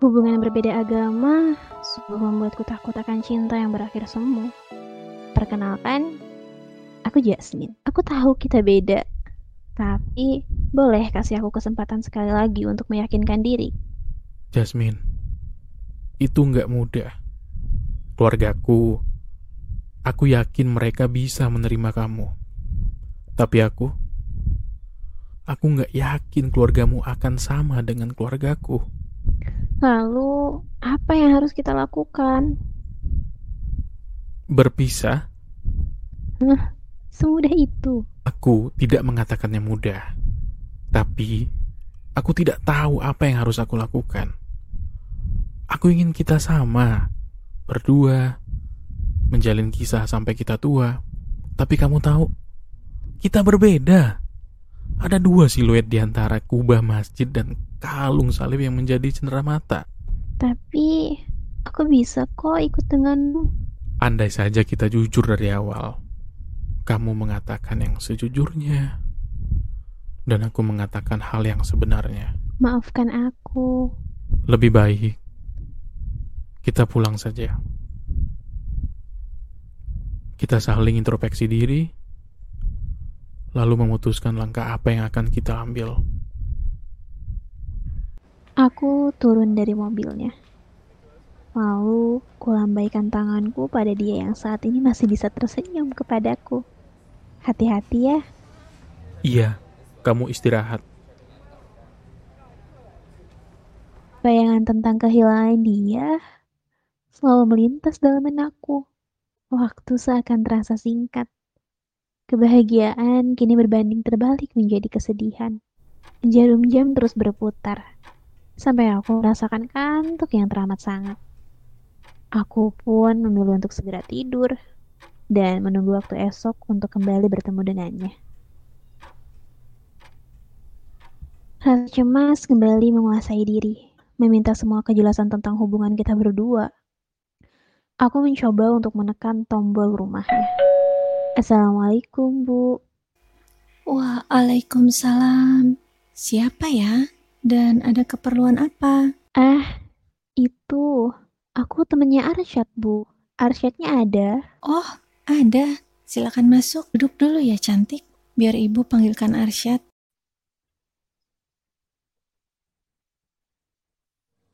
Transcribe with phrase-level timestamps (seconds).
[0.00, 4.48] Hubungan yang berbeda agama sungguh membuatku takut akan cinta yang berakhir semu.
[5.36, 6.16] Perkenalkan,
[7.04, 7.76] aku Jasmine.
[7.84, 9.04] Aku tahu kita beda,
[9.76, 13.76] tapi boleh kasih aku kesempatan sekali lagi untuk meyakinkan diri.
[14.56, 14.96] Jasmine,
[16.16, 17.12] itu nggak mudah.
[18.16, 19.04] Keluargaku,
[20.00, 22.32] aku yakin mereka bisa menerima kamu.
[23.36, 23.92] Tapi aku,
[25.44, 28.99] aku nggak yakin keluargamu akan sama dengan keluargaku.
[29.80, 32.60] Lalu, apa yang harus kita lakukan?
[34.50, 35.30] Berpisah,
[36.40, 36.72] Nah,
[37.12, 38.04] semudah itu.
[38.24, 40.16] aku tidak mengatakannya mudah.
[40.88, 41.48] Tapi,
[42.16, 44.32] aku tidak tahu apa yang harus aku lakukan.
[45.68, 47.12] Aku ingin kita sama,
[47.68, 48.40] berdua,
[49.28, 51.04] menjalin kisah sampai kita tua.
[51.54, 52.24] Tapi kamu tahu,
[53.20, 54.18] kita berbeda.
[54.98, 59.88] Ada dua siluet di antara kubah masjid dan kalung salib yang menjadi cendera mata.
[60.36, 61.16] Tapi,
[61.64, 63.42] aku bisa kok ikut denganmu.
[64.00, 66.00] Andai saja kita jujur dari awal,
[66.84, 69.00] kamu mengatakan yang sejujurnya,
[70.24, 72.36] dan aku mengatakan hal yang sebenarnya.
[72.60, 73.92] Maafkan aku.
[74.48, 75.20] Lebih baik
[76.60, 77.56] kita pulang saja.
[80.36, 81.84] Kita saling introspeksi diri,
[83.52, 86.00] lalu memutuskan langkah apa yang akan kita ambil.
[88.60, 90.36] Aku turun dari mobilnya.
[91.56, 96.60] Lalu, kulambaikan tanganku pada dia yang saat ini masih bisa tersenyum kepadaku.
[97.40, 98.20] Hati-hati ya.
[99.24, 99.48] Iya,
[100.04, 100.84] kamu istirahat.
[104.20, 106.20] Bayangan tentang kehilangan dia
[107.16, 108.84] selalu melintas dalam benakku.
[109.48, 111.32] Waktu seakan terasa singkat.
[112.28, 115.64] Kebahagiaan kini berbanding terbalik menjadi kesedihan.
[116.20, 117.96] Jarum jam terus berputar.
[118.60, 121.16] Sampai aku merasakan kantuk yang teramat sangat.
[122.28, 124.52] Aku pun memilih untuk segera tidur
[125.32, 128.12] dan menunggu waktu esok untuk kembali bertemu dengannya.
[131.64, 136.68] Rasa cemas kembali menguasai diri, meminta semua kejelasan tentang hubungan kita berdua.
[137.96, 140.44] Aku mencoba untuk menekan tombol rumahnya.
[141.32, 142.76] Assalamualaikum, Bu.
[143.88, 145.80] Waalaikumsalam.
[146.12, 147.19] Siapa ya?
[147.40, 149.16] Dan ada keperluan apa?
[149.32, 149.80] Ah,
[150.36, 151.08] itu.
[151.56, 153.08] Aku temennya Arsyad, Bu.
[153.40, 154.30] Arsyadnya ada.
[154.60, 155.80] Oh, ada.
[156.04, 156.92] Silakan masuk.
[156.92, 158.04] Duduk dulu ya, cantik.
[158.36, 159.80] Biar ibu panggilkan Arsyad.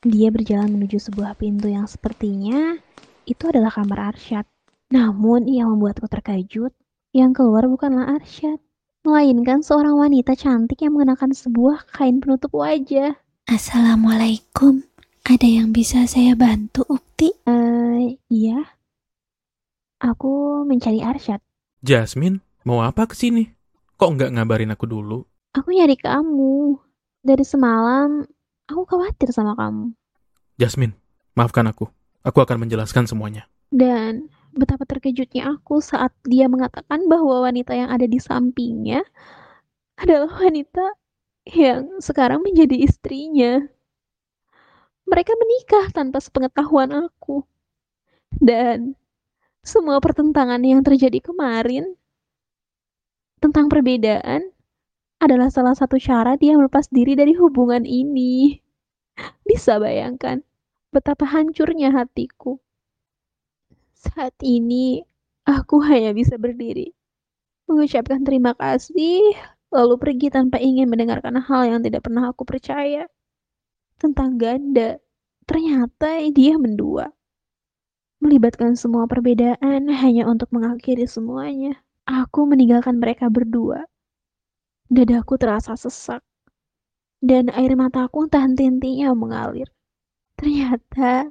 [0.07, 2.79] Dia berjalan menuju sebuah pintu yang sepertinya
[3.27, 4.47] itu adalah kamar Arsyad.
[4.95, 6.71] Namun ia membuatku terkejut.
[7.11, 8.63] Yang keluar bukanlah Arsyad,
[9.07, 13.15] melainkan seorang wanita cantik yang mengenakan sebuah kain penutup wajah.
[13.47, 14.83] Assalamualaikum.
[15.23, 17.31] Ada yang bisa saya bantu, Ukti?
[17.47, 18.67] Eh, iya.
[20.03, 21.39] Aku mencari Arsyad.
[21.87, 23.47] Jasmine, mau apa ke sini?
[23.95, 25.23] Kok nggak ngabarin aku dulu?
[25.55, 26.75] Aku nyari kamu.
[27.23, 28.27] Dari semalam,
[28.67, 29.95] aku khawatir sama kamu.
[30.59, 30.99] Jasmine,
[31.39, 31.87] maafkan aku.
[32.27, 33.47] Aku akan menjelaskan semuanya.
[33.71, 39.05] Dan betapa terkejutnya aku saat dia mengatakan bahwa wanita yang ada di sampingnya
[40.01, 40.97] adalah wanita
[41.47, 43.63] yang sekarang menjadi istrinya.
[45.07, 47.47] Mereka menikah tanpa sepengetahuan aku.
[48.35, 48.99] Dan
[49.63, 51.95] semua pertentangan yang terjadi kemarin
[53.39, 54.51] tentang perbedaan
[55.23, 58.59] adalah salah satu cara dia melepas diri dari hubungan ini.
[59.49, 60.43] Bisa bayangkan
[60.91, 62.59] betapa hancurnya hatiku.
[64.13, 65.03] Saat ini
[65.49, 66.95] aku hanya bisa berdiri,
[67.67, 69.35] mengucapkan terima kasih,
[69.75, 73.11] lalu pergi tanpa ingin mendengarkan hal yang tidak pernah aku percaya
[73.99, 75.01] tentang ganda.
[75.47, 77.07] Ternyata dia mendua,
[78.19, 81.79] melibatkan semua perbedaan hanya untuk mengakhiri semuanya.
[82.07, 83.87] Aku meninggalkan mereka berdua.
[84.87, 86.23] Dadaku terasa sesak,
[87.19, 89.67] dan air mataku entah henti-hentinya mengalir.
[90.39, 91.27] Ternyata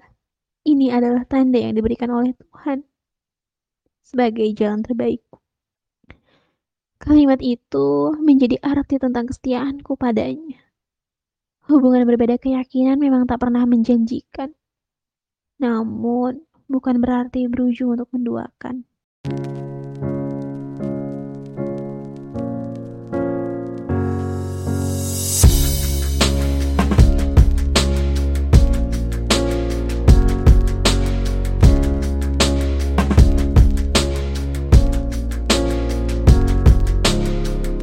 [0.65, 2.83] ini adalah tanda yang diberikan oleh Tuhan
[4.01, 5.37] sebagai jalan terbaikku.
[6.97, 10.57] Kalimat itu menjadi arti tentang kesetiaanku padanya.
[11.69, 14.53] Hubungan berbeda keyakinan memang tak pernah menjanjikan.
[15.61, 18.85] Namun, bukan berarti berujung untuk menduakan.